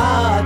Ah. 0.00 0.37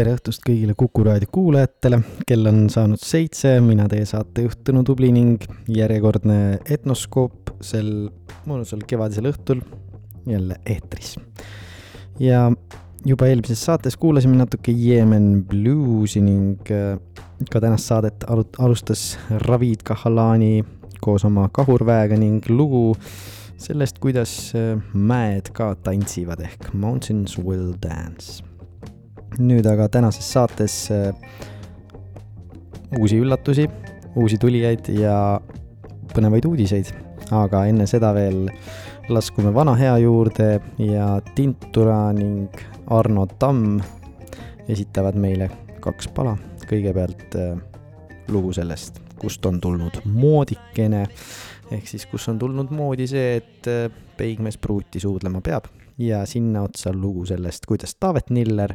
Tere 0.00 0.14
õhtust 0.16 0.40
kõigile 0.46 0.72
Kuku 0.78 1.02
raadio 1.04 1.28
kuulajatele, 1.28 1.98
kell 2.24 2.48
on 2.48 2.62
saanud 2.72 3.02
seitse, 3.04 3.58
mina 3.60 3.84
teie 3.90 4.06
saatejuht 4.08 4.62
Tõnu 4.64 4.80
Tubli 4.88 5.10
ning 5.12 5.44
järjekordne 5.68 6.36
etnoskoop 6.72 7.52
sel 7.64 8.08
mõnusal 8.48 8.86
kevadisel 8.88 9.28
õhtul 9.28 9.60
jälle 10.30 10.56
eetris. 10.64 11.18
ja 12.20 12.46
juba 13.04 13.28
eelmises 13.28 13.60
saates 13.68 14.00
kuulasime 14.00 14.40
natuke 14.40 14.72
Yeemen 14.72 15.44
bluusi 15.44 16.24
ning 16.24 16.72
äh, 16.72 16.96
ka 17.52 17.60
tänast 17.60 17.92
saadet 17.92 18.24
alustas 18.30 19.18
Ravid 19.48 19.84
Kahalani 19.84 20.64
koos 21.04 21.28
oma 21.28 21.48
kahurväega 21.52 22.16
ning 22.16 22.48
lugu 22.48 22.94
sellest, 23.60 24.00
kuidas 24.00 24.54
äh, 24.56 24.78
mäed 24.94 25.52
ka 25.52 25.74
tantsivad 25.84 26.40
ehk 26.48 26.72
Mountains 26.72 27.36
will 27.36 27.74
dance 27.82 28.40
nüüd 29.38 29.66
aga 29.70 29.88
tänases 29.92 30.26
saates 30.32 30.74
äh, 30.90 31.12
uusi 32.98 33.20
üllatusi, 33.22 33.68
uusi 34.18 34.38
tulijaid 34.40 34.90
ja 34.96 35.14
põnevaid 36.14 36.48
uudiseid, 36.48 36.90
aga 37.30 37.64
enne 37.70 37.86
seda 37.90 38.10
veel 38.16 38.48
laskume 39.10 39.54
vana 39.54 39.76
hea 39.78 39.96
juurde 40.02 40.50
ja 40.82 41.12
Tintura 41.34 42.10
ning 42.16 42.62
Arno 42.90 43.26
Tamm 43.38 43.78
esitavad 44.70 45.18
meile 45.18 45.50
kaks 45.80 46.10
pala. 46.14 46.36
kõigepealt 46.70 47.34
äh, 47.34 47.56
lugu 48.30 48.52
sellest, 48.54 49.00
kust 49.18 49.46
on 49.46 49.56
tulnud 49.60 49.96
moodikene, 50.06 51.00
ehk 51.74 51.88
siis 51.90 52.06
kus 52.06 52.28
on 52.30 52.38
tulnud 52.38 52.70
moodi 52.70 53.08
see, 53.10 53.40
et 53.40 53.66
äh, 53.70 53.90
peigmees 54.16 54.58
pruuti 54.58 55.02
suudlema 55.02 55.42
peab 55.42 55.66
ja 56.00 56.24
sinna 56.26 56.62
otsa 56.62 56.92
lugu 56.96 57.26
sellest, 57.28 57.66
kuidas 57.68 57.94
Taavet 58.00 58.30
Niller, 58.30 58.74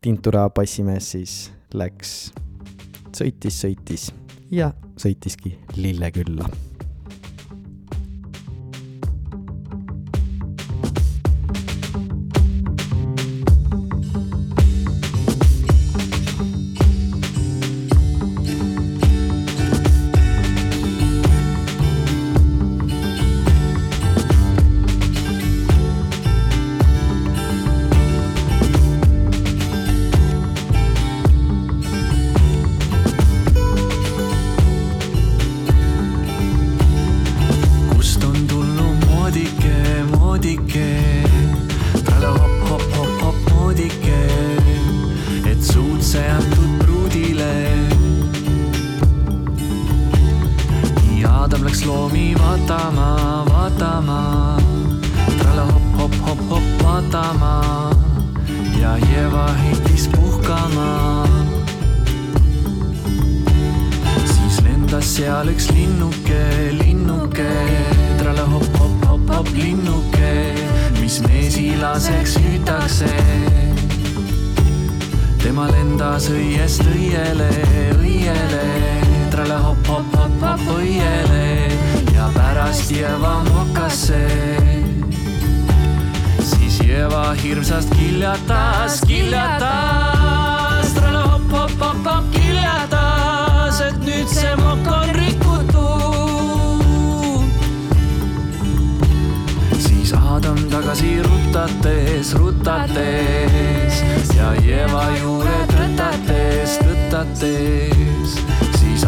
Tintura 0.00 0.48
bassimees 0.50 1.10
siis 1.14 1.34
läks, 1.74 2.12
sõitis, 3.16 3.58
sõitis 3.64 4.10
ja 4.52 4.70
sõitiski 5.00 5.56
Lillekülla 5.76 6.48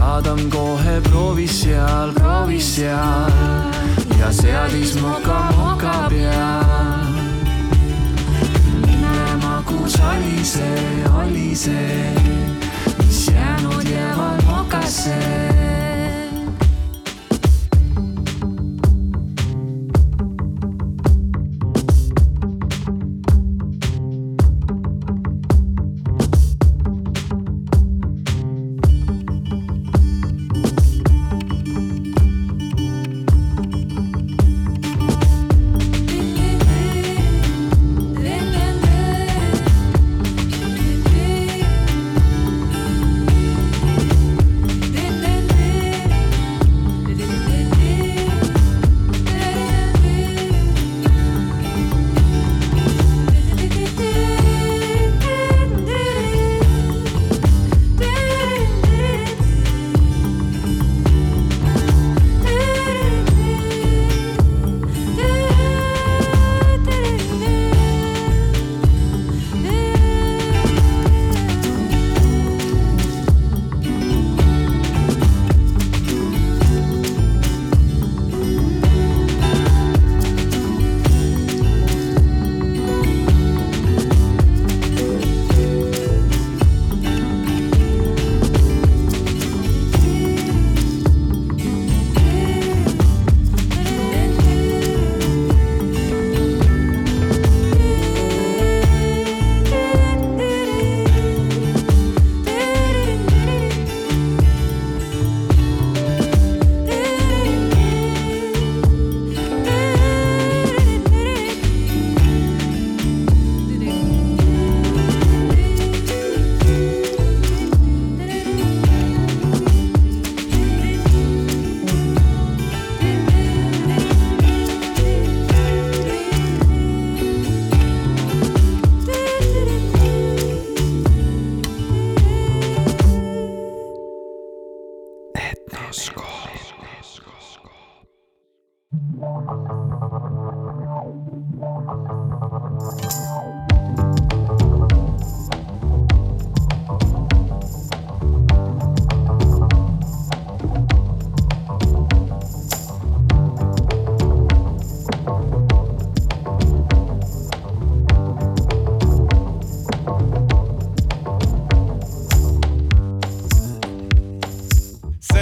saadan 0.06 0.50
kohe 0.50 1.00
proovi 1.02 1.48
seal, 1.50 2.12
proovi 2.14 2.60
seal 2.62 3.32
ja 4.20 4.30
seadis 4.30 4.94
moka 5.02 5.38
moka 5.58 5.94
peal. 6.12 7.10
imemagus 8.94 9.98
oli 10.12 10.44
see, 10.44 11.02
oli 11.10 11.50
see, 11.58 12.14
mis 13.02 13.26
jäänud 13.34 13.90
jäävad 13.90 14.46
mokasse 14.46 15.65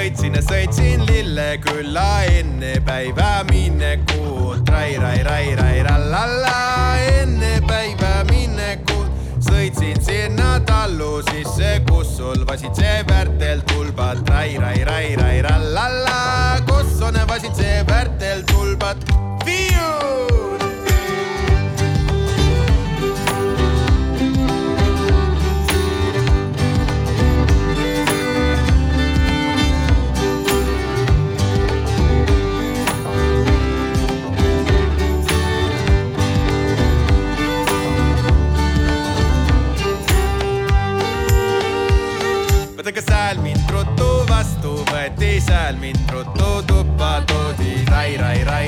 sõitsin 0.04 0.34
ja 0.36 0.40
sõitsin 0.44 1.02
Lillekülla 1.08 2.24
enne 2.28 2.74
päeva 2.84 3.40
minekut. 3.48 4.68
Rai, 4.68 4.98
rai, 5.00 5.22
rai, 5.24 5.54
rai, 5.56 5.78
rallalla 5.86 6.98
enne 7.00 7.54
päeva 7.64 8.20
minekut. 8.28 9.08
sõitsin 9.40 9.96
sinna 10.04 10.60
tallu 10.68 11.22
sisse, 11.30 11.80
kus 11.88 12.16
solvasid 12.18 12.76
seepäärtel 12.76 13.64
tulbad. 13.72 14.20
Rai, 14.28 14.58
rai, 14.58 14.84
rai, 14.84 15.16
rai, 15.16 15.38
rallalla, 15.42 16.60
kus 16.68 17.00
on 17.00 17.16
vasid 17.28 17.56
seepäärtel 17.56 18.44
tulbad. 18.52 19.00
viis 19.46 19.73
right, 48.04 48.20
right, 48.20 48.46
Rai. 48.46 48.63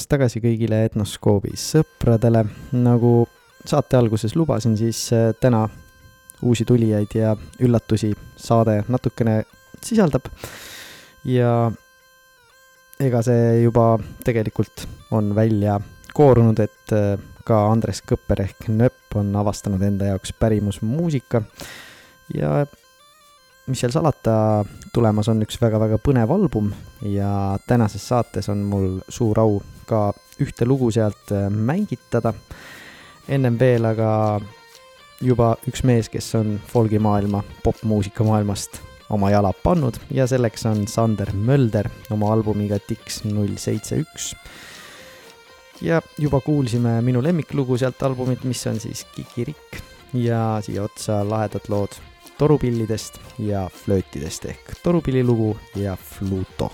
Tulemast 0.00 0.08
tagasi 0.08 0.40
kõigile 0.40 0.84
Etnoskoobi 0.86 1.52
sõpradele. 1.60 2.46
nagu 2.72 3.28
saate 3.66 3.98
alguses 3.98 4.34
lubasin, 4.34 4.76
siis 4.76 5.12
äh, 5.12 5.34
täna 5.40 5.68
uusi 6.42 6.64
tulijaid 6.64 7.12
ja 7.14 7.36
üllatusi 7.60 8.14
saade 8.36 8.84
natukene 8.88 9.44
sisaldab. 9.82 10.24
ja 11.24 11.70
ega 12.98 13.22
see 13.22 13.62
juba 13.62 13.98
tegelikult 14.24 14.86
on 15.10 15.34
välja 15.34 15.78
koorunud, 16.14 16.58
et 16.58 16.92
äh, 16.92 17.18
ka 17.44 17.66
Andres 17.70 18.00
Kõpper 18.00 18.40
ehk 18.40 18.68
Nööp 18.68 19.14
on 19.14 19.36
avastanud 19.36 19.82
enda 19.82 20.06
jaoks 20.14 20.32
pärimusmuusika 20.32 21.42
ja 22.34 22.64
mis 23.66 23.80
seal 23.82 23.92
salata, 23.94 24.64
tulemas 24.94 25.28
on 25.30 25.42
üks 25.44 25.58
väga-väga 25.60 26.00
põnev 26.02 26.32
album 26.34 26.70
ja 27.06 27.58
tänases 27.66 28.06
saates 28.08 28.48
on 28.52 28.64
mul 28.66 28.88
suur 29.08 29.38
au 29.42 29.60
ka 29.88 30.10
ühte 30.40 30.66
lugu 30.66 30.90
sealt 30.94 31.32
äh, 31.34 31.48
mängitada. 31.50 32.32
ennem 33.28 33.58
veel 33.58 33.84
aga 33.84 34.40
juba 35.20 35.54
üks 35.68 35.84
mees, 35.84 36.08
kes 36.08 36.34
on 36.34 36.54
folgimaailma, 36.66 37.42
popmuusika 37.64 38.24
maailmast 38.24 38.80
oma 39.10 39.30
jalad 39.30 39.58
pannud 39.62 39.98
ja 40.14 40.26
selleks 40.30 40.66
on 40.70 40.86
Sander 40.88 41.32
Mölder 41.34 41.90
oma 42.10 42.32
albumiga 42.32 42.78
Dix 42.88 43.24
null 43.24 43.56
seitse 43.58 44.00
üks. 44.00 44.34
ja 45.82 46.00
juba 46.18 46.40
kuulsime 46.40 47.00
minu 47.02 47.22
lemmiklugu 47.22 47.78
sealt 47.78 48.02
albumit, 48.02 48.44
mis 48.44 48.66
on 48.66 48.80
siis 48.80 49.04
Kikirikk 49.14 49.80
ja 50.14 50.60
siia 50.64 50.84
otsa 50.84 51.20
lahedad 51.28 51.68
lood 51.68 52.00
torupillidest 52.40 53.18
ja 53.38 53.66
flöötidest 53.68 54.46
ehk 54.48 54.70
torupillilugu 54.82 55.50
ja 55.76 55.96
Fluto 55.96 56.70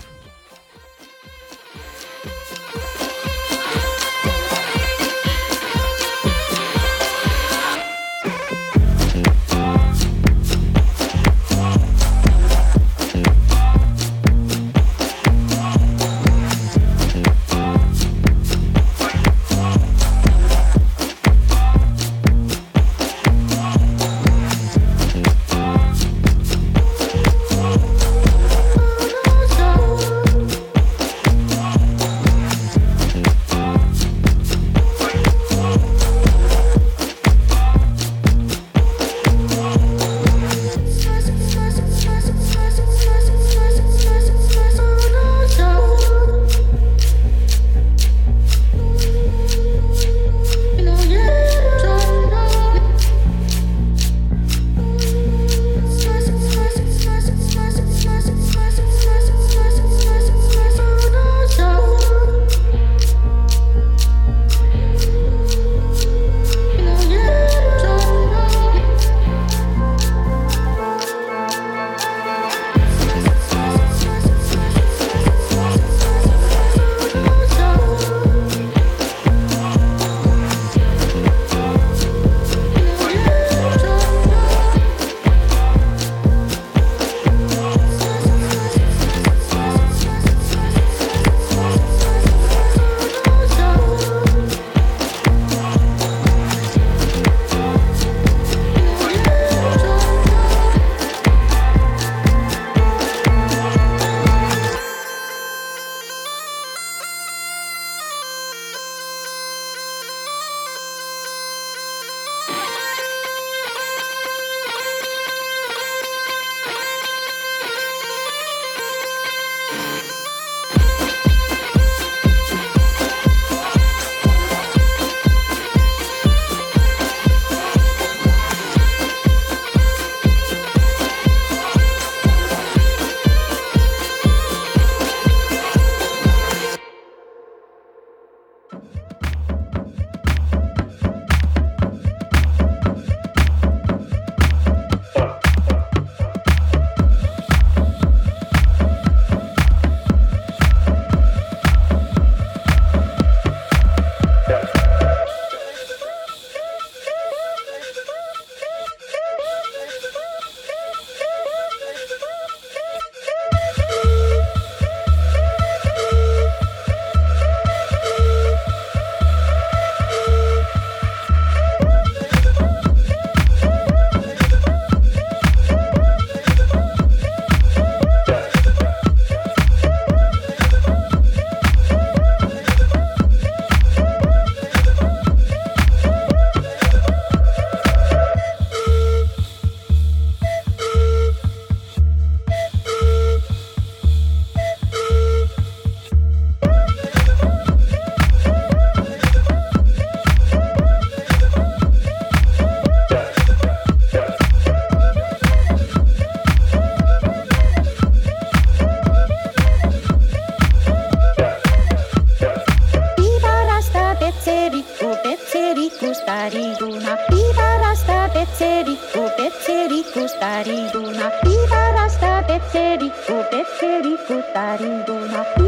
운도 224.87 225.27
나쁘 225.27 225.66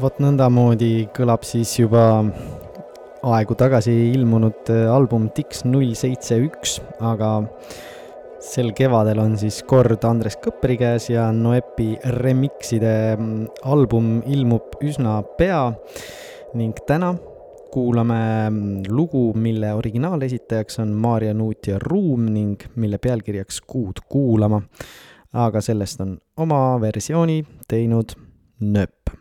vot 0.00 0.16
nõndamoodi 0.22 1.10
kõlab 1.12 1.44
siis 1.44 1.72
juba 1.76 2.02
aegu 3.20 3.56
tagasi 3.58 3.92
ilmunud 4.14 4.70
äh, 4.72 4.86
album 4.88 5.28
Dix 5.36 5.64
null 5.68 5.92
seitse 5.98 6.38
üks, 6.40 6.78
aga 7.04 7.40
sel 8.40 8.70
kevadel 8.76 9.20
on 9.20 9.34
siis 9.40 9.60
kord 9.68 10.04
Andres 10.08 10.38
Kõpperi 10.40 10.78
käes 10.80 11.10
ja 11.12 11.26
Noepi 11.36 11.98
remixide 12.16 12.94
mm, 13.18 13.66
album 13.68 14.22
ilmub 14.24 14.78
üsna 14.80 15.18
pea 15.36 15.66
ning 16.56 16.80
täna 16.88 17.12
kuulame 17.70 18.22
mm, 18.48 18.88
lugu, 18.88 19.30
mille 19.36 19.74
originaalesitajaks 19.76 20.80
on 20.80 20.96
Maarja 20.96 21.36
Nuut 21.36 21.68
ja 21.68 21.76
Ruum 21.82 22.30
ning 22.32 22.64
mille 22.80 22.98
pealkirjaks 22.98 23.60
Kuud 23.68 24.00
kuulama. 24.08 24.62
aga 25.32 25.60
sellest 25.60 26.00
on 26.00 26.16
oma 26.36 26.80
versiooni 26.80 27.42
teinud 27.68 28.16
Nööp. 28.60 29.12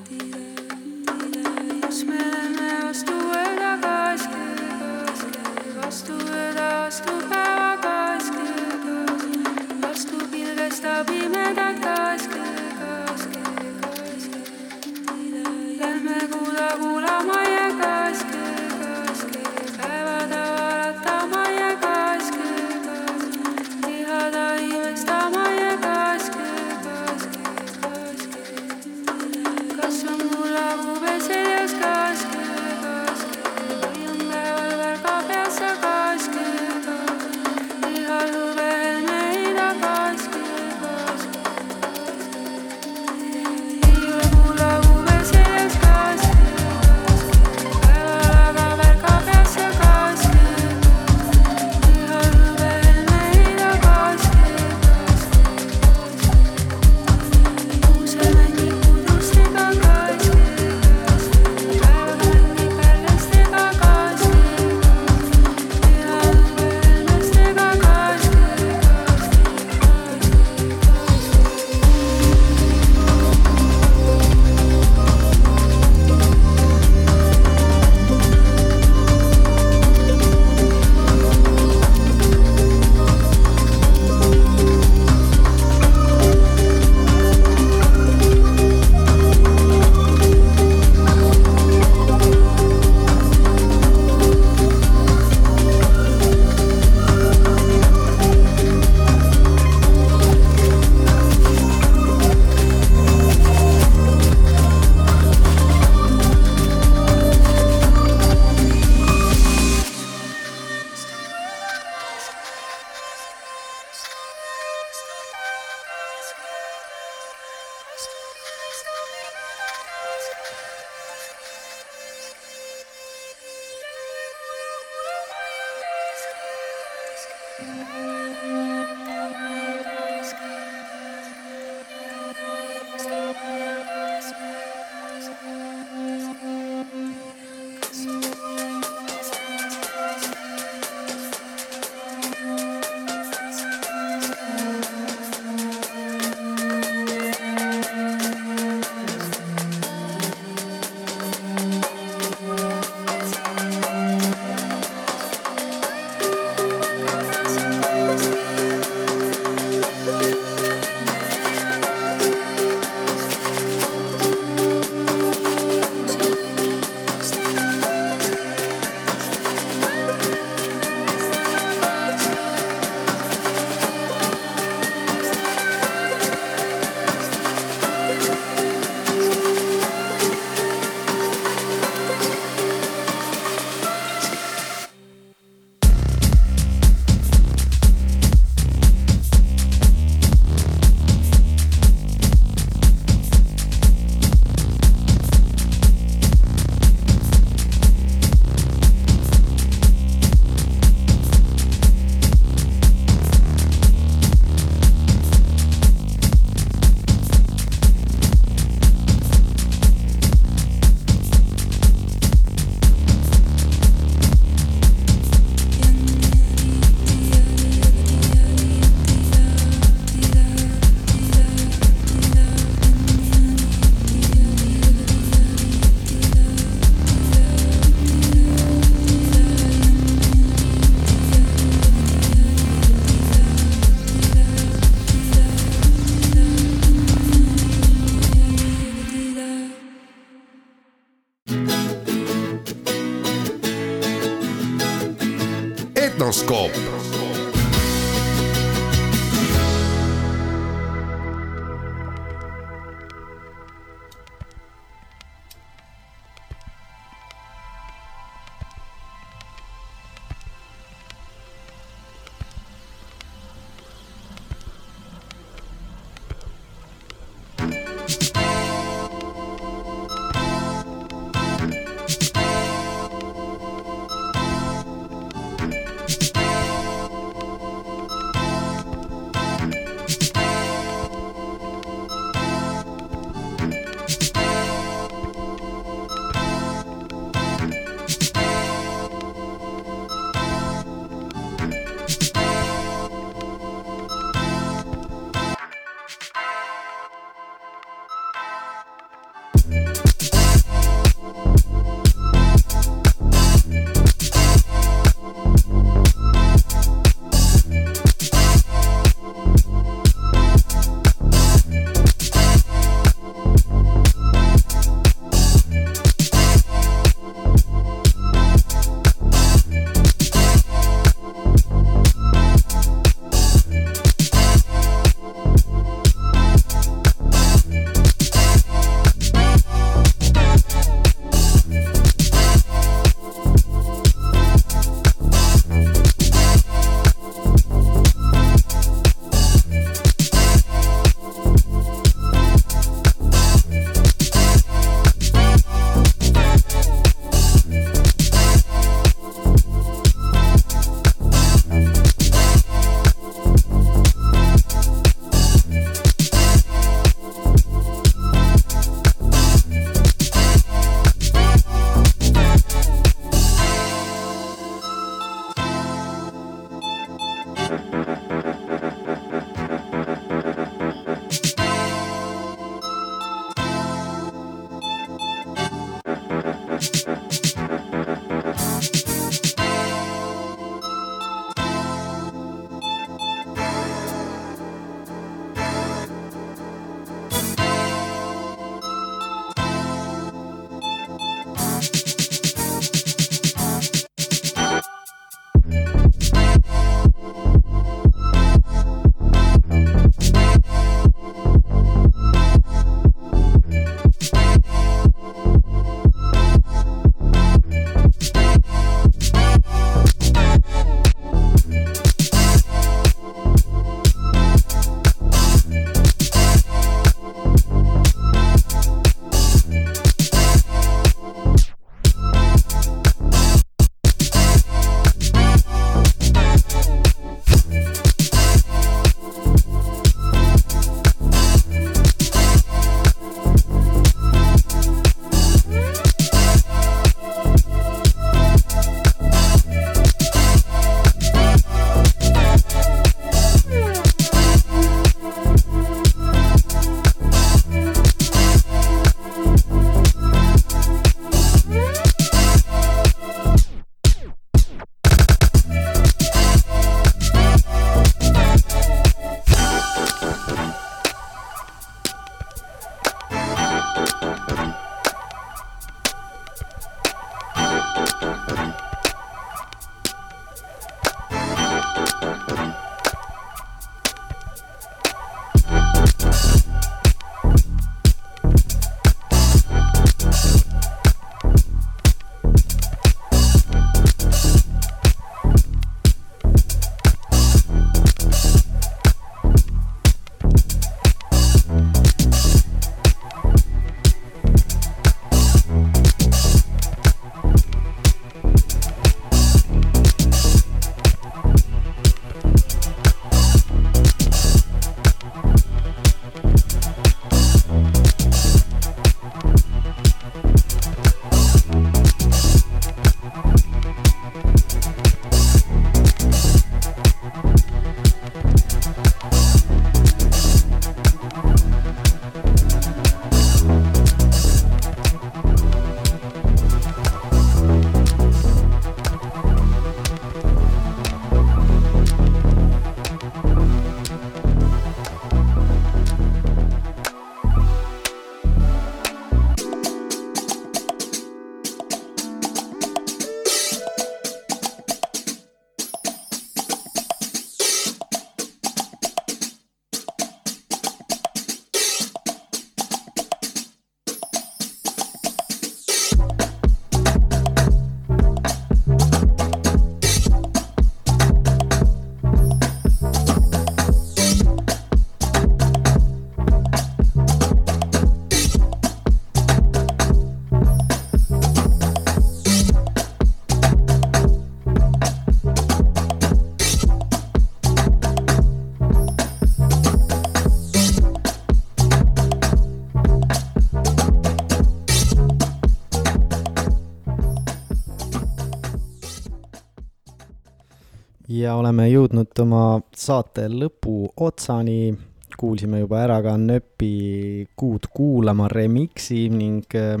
Ja 591.46 591.56
oleme 591.56 591.88
jõudnud 591.88 592.44
oma 592.44 592.64
saate 592.94 593.48
lõpu 593.52 594.10
otsani. 594.16 594.96
kuulsime 595.36 595.82
juba 595.82 595.98
ära 596.00 596.22
ka 596.24 596.32
Nööpi 596.40 597.46
Kuud 597.56 597.90
kuulama 597.92 598.46
remix'i 598.48 599.26
ning 599.28 599.74
äh, 599.76 600.00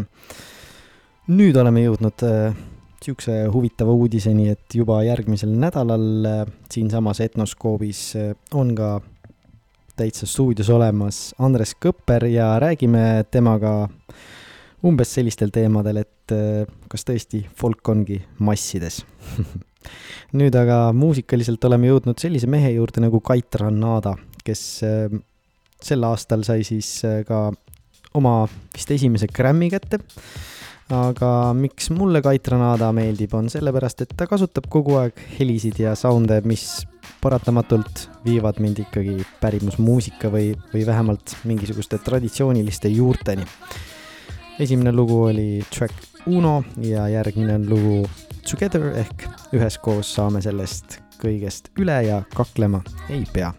nüüd 1.28 1.56
oleme 1.60 1.82
jõudnud 1.82 2.24
äh, 2.24 2.54
niisuguse 2.96 3.46
huvitava 3.52 3.92
uudiseni, 3.92 4.48
et 4.50 4.74
juba 4.74 5.02
järgmisel 5.04 5.52
nädalal 5.60 6.26
äh, 6.26 6.46
siinsamas 6.72 7.20
Etnoskoobis 7.20 8.00
äh, 8.16 8.32
on 8.54 8.74
ka 8.74 9.00
täitsa 9.96 10.26
stuudios 10.26 10.70
olemas 10.70 11.34
Andres 11.38 11.74
Kõpper 11.74 12.26
ja 12.30 12.58
räägime 12.60 13.24
temaga 13.30 13.88
umbes 14.84 15.14
sellistel 15.14 15.52
teemadel, 15.52 16.02
et 16.02 16.32
äh, 16.34 16.66
kas 16.88 17.04
tõesti 17.04 17.44
folk 17.56 17.88
ongi 17.88 18.22
massides 18.38 19.04
nüüd 20.36 20.56
aga 20.58 20.90
muusikaliselt 20.96 21.64
oleme 21.68 21.90
jõudnud 21.90 22.18
sellise 22.20 22.48
mehe 22.50 22.72
juurde 22.74 23.04
nagu 23.04 23.20
Kait 23.24 23.60
Ranada, 23.60 24.16
kes 24.46 24.62
äh, 24.86 25.06
sel 25.82 26.04
aastal 26.08 26.44
sai 26.46 26.64
siis 26.66 26.90
äh, 27.06 27.22
ka 27.28 27.50
oma 28.16 28.46
vist 28.74 28.90
esimese 28.90 29.28
Grammy 29.32 29.70
kätte. 29.72 30.00
aga 30.86 31.50
miks 31.58 31.88
mulle 31.90 32.20
Kait 32.22 32.46
Ranada 32.48 32.92
meeldib, 32.94 33.32
on 33.34 33.48
sellepärast, 33.50 34.04
et 34.04 34.12
ta 34.16 34.28
kasutab 34.30 34.68
kogu 34.70 34.94
aeg 35.00 35.18
helisid 35.38 35.80
ja 35.82 35.96
sound'e, 35.98 36.38
mis 36.46 36.84
paratamatult 37.22 38.04
viivad 38.24 38.60
mind 38.62 38.84
ikkagi 38.84 39.16
pärimusmuusika 39.40 40.30
või, 40.30 40.52
või 40.70 40.84
vähemalt 40.86 41.34
mingisuguste 41.44 41.98
traditsiooniliste 41.98 42.92
juurteni. 42.94 43.46
esimene 44.58 44.92
lugu 44.92 45.22
oli 45.24 45.64
track 45.70 45.94
Uno 46.26 46.64
ja 46.82 47.08
järgmine 47.08 47.54
on 47.54 47.66
lugu 47.70 47.98
Together 48.46 48.92
ehk 48.94 49.24
üheskoos 49.56 50.12
saame 50.14 50.38
sellest 50.44 51.00
kõigest 51.18 51.72
üle 51.82 51.96
ja 52.06 52.20
kaklema 52.36 52.78
ei 53.10 53.24
pea. 53.32 53.50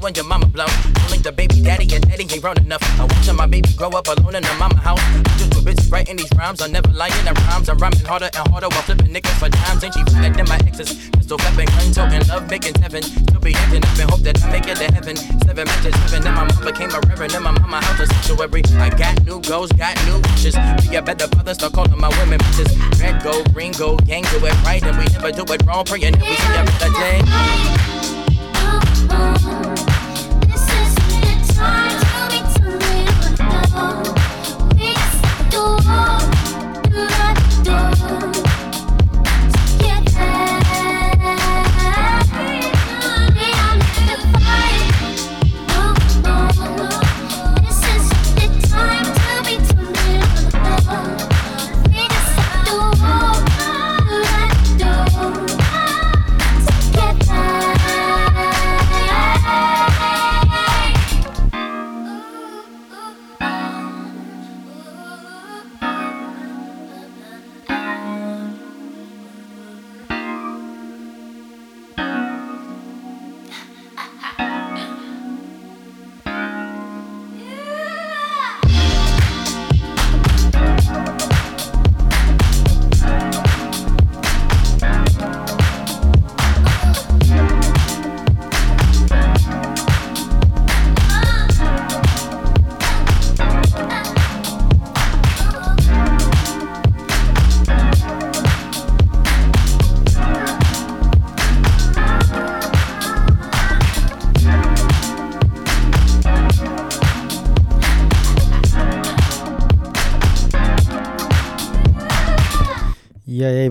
When 0.00 0.14
your 0.14 0.24
mama 0.24 0.46
blow? 0.46 0.66
Link 1.10 1.22
the 1.22 1.32
baby 1.32 1.60
daddy 1.62 1.86
and 1.94 2.02
daddy 2.08 2.26
ain't 2.30 2.42
grown 2.42 2.56
enough. 2.58 2.82
I 2.98 3.04
watching 3.04 3.36
my 3.36 3.46
baby 3.46 3.68
grow 3.76 3.90
up 3.90 4.08
alone 4.08 4.34
in 4.34 4.42
the 4.42 4.54
mama 4.58 4.76
house. 4.76 5.00
Just 5.38 5.52
too 5.52 5.62
busy 5.62 5.88
writing 5.90 6.16
these 6.16 6.30
rhymes. 6.36 6.60
I'm 6.60 6.72
never 6.72 6.88
lying 6.90 7.12
in 7.20 7.26
the 7.26 7.34
rhymes. 7.48 7.68
I'm 7.68 7.78
rhyming 7.78 8.04
harder 8.04 8.30
and 8.32 8.48
harder 8.48 8.68
while 8.68 8.82
flipping 8.82 9.12
nickels 9.12 9.34
for 9.36 9.48
dimes. 9.48 9.84
Ain't 9.84 9.94
she 9.94 10.02
flat 10.04 10.34
than 10.34 10.48
my 10.48 10.56
exes? 10.66 11.10
Pistol 11.10 11.38
flipping, 11.38 11.68
gun 11.76 11.92
toting, 11.92 12.26
love 12.28 12.48
making 12.50 12.74
seven. 12.80 13.02
Still 13.02 13.40
be 13.40 13.54
ending 13.54 13.84
up 13.84 13.98
and 13.98 14.10
hope 14.10 14.20
that 14.20 14.42
I 14.42 14.50
make 14.50 14.66
it 14.66 14.76
to 14.76 14.88
heaven. 14.92 15.16
Seven 15.16 15.64
matches, 15.68 15.94
seven, 16.08 16.26
and 16.26 16.34
my 16.34 16.44
mom 16.48 16.64
became 16.64 16.90
a 16.90 17.00
reverend. 17.06 17.34
And 17.34 17.44
my 17.44 17.52
mama 17.52 17.80
house 17.84 18.00
a 18.00 18.06
sanctuary. 18.06 18.62
I 18.80 18.90
got 18.90 19.14
new 19.24 19.40
goals, 19.42 19.72
got 19.72 19.94
new 20.06 20.18
wishes. 20.32 20.56
Be 20.88 20.96
a 20.96 21.02
better 21.02 21.28
brother, 21.28 21.54
start 21.54 21.72
calling 21.74 22.00
my 22.00 22.08
women 22.20 22.40
bitches. 22.40 22.70
Red 23.00 23.22
gold, 23.22 23.52
green 23.52 23.72
gold, 23.72 24.06
gang 24.06 24.24
do 24.32 24.44
it 24.44 24.54
right, 24.64 24.82
and 24.82 24.96
we 24.96 25.04
never 25.12 25.32
do 25.32 25.44
it 25.52 25.62
wrong. 25.66 25.84
Praying 25.84 26.14
that 26.16 26.22
we 26.22 26.34
see 26.34 26.56
a 26.56 26.64
better 26.64 26.90
day. 27.00 27.90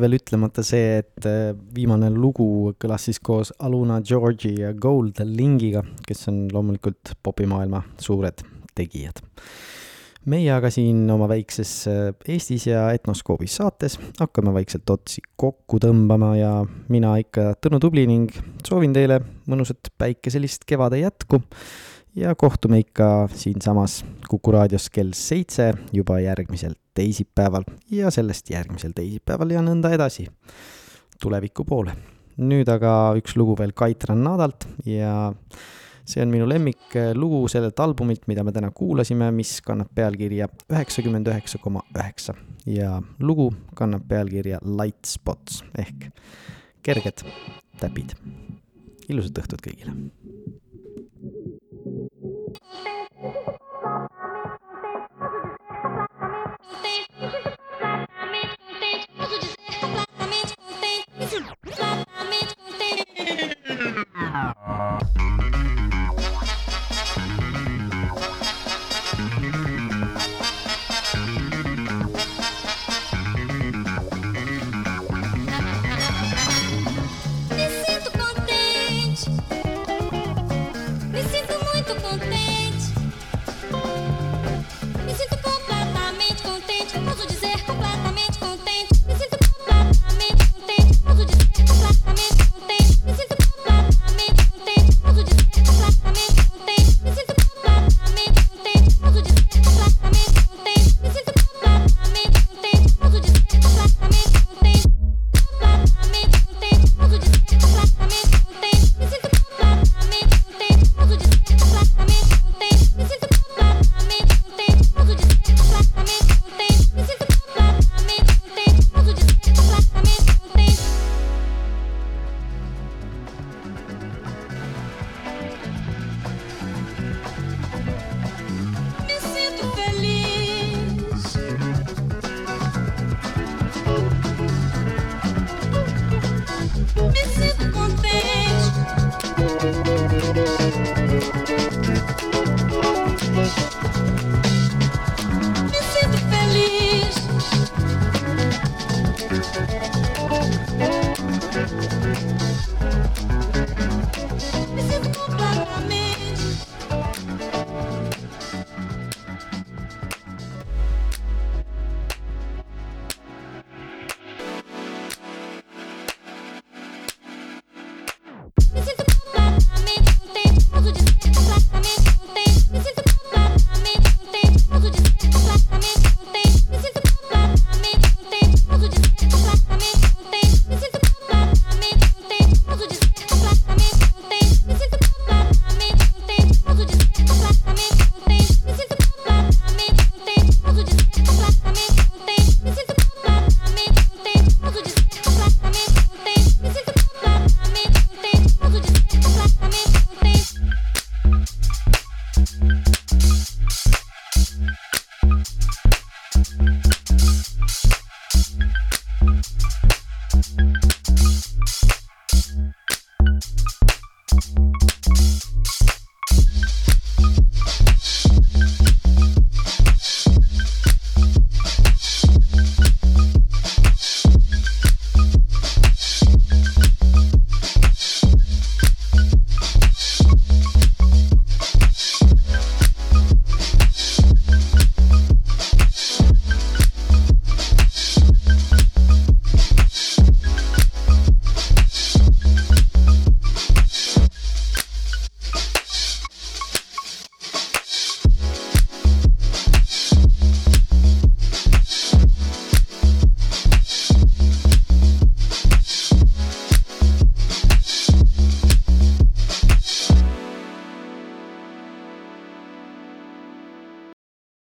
Veel 0.10 0.18
ütlemata 0.18 0.64
see, 0.66 0.99
et 1.03 1.28
äh, 1.30 1.53
viimane 1.76 2.10
lugu 2.14 2.74
kõlas 2.82 3.05
siis 3.07 3.20
koos 3.22 3.51
Aluna 3.62 3.99
Georgi 4.01 4.55
ja 4.64 4.74
Gold 4.74 5.22
Lingiga, 5.26 5.84
kes 6.05 6.28
on 6.32 6.47
loomulikult 6.53 7.14
popimaailma 7.24 7.84
suured 8.01 8.41
tegijad. 8.76 9.22
meie 10.30 10.51
aga 10.51 10.70
siin 10.70 11.07
oma 11.10 11.30
väikses 11.30 11.72
äh, 11.88 12.10
Eestis 12.28 12.68
ja 12.68 12.89
Etnoskoobis 12.93 13.55
saates 13.60 13.97
hakkame 14.20 14.53
vaikselt 14.53 14.89
otsi 14.89 15.22
kokku 15.38 15.80
tõmbama 15.80 16.34
ja 16.38 16.51
mina 16.89 17.16
ikka 17.22 17.53
Tõnu 17.62 17.80
Tubli 17.80 18.07
ning 18.10 18.34
soovin 18.66 18.93
teile 18.93 19.22
mõnusat 19.49 19.93
päikeselist 19.97 20.68
kevade 20.70 20.99
jätku 21.01 21.41
ja 22.20 22.36
kohtume 22.36 22.82
ikka 22.84 23.30
siinsamas 23.34 24.03
Kuku 24.30 24.51
raadios 24.53 24.89
kell 24.93 25.16
seitse 25.18 25.74
juba 25.93 26.20
järgmisel 26.22 26.76
teisipäeval 27.00 27.66
ja 27.91 28.12
sellest 28.14 28.52
järgmisel 28.52 28.93
teisipäeval 28.95 29.56
ja 29.56 29.64
nõnda 29.66 29.91
edasi 29.95 30.28
tuleviku 31.22 31.66
poole. 31.68 31.95
nüüd 32.39 32.70
aga 32.72 33.12
üks 33.20 33.36
lugu 33.36 33.58
veel 33.60 33.74
Kait 33.76 34.06
Rannadalt 34.08 34.64
ja 34.88 35.34
see 36.08 36.24
on 36.24 36.32
minu 36.32 36.45
lemmiklugu 36.47 37.41
sellelt 37.52 37.80
albumilt, 37.84 38.24
mida 38.32 38.45
me 38.47 38.54
täna 38.56 38.72
kuulasime, 38.72 39.28
mis 39.36 39.58
kannab 39.66 39.91
pealkirja 39.95 40.47
üheksakümmend 40.72 41.28
üheksa 41.28 41.60
koma 41.60 41.84
üheksa 41.97 42.38
ja 42.66 43.02
lugu 43.20 43.52
kannab 43.76 44.08
pealkirja 44.08 44.62
Light 44.64 45.12
Spots 45.12 45.64
ehk 45.78 46.10
kerged 46.84 47.26
täpid. 47.80 48.16
ilusat 49.10 49.43
õhtut 49.43 49.68
kõigile! 49.68 49.97
Thank 53.22 53.60
you. 53.60 53.69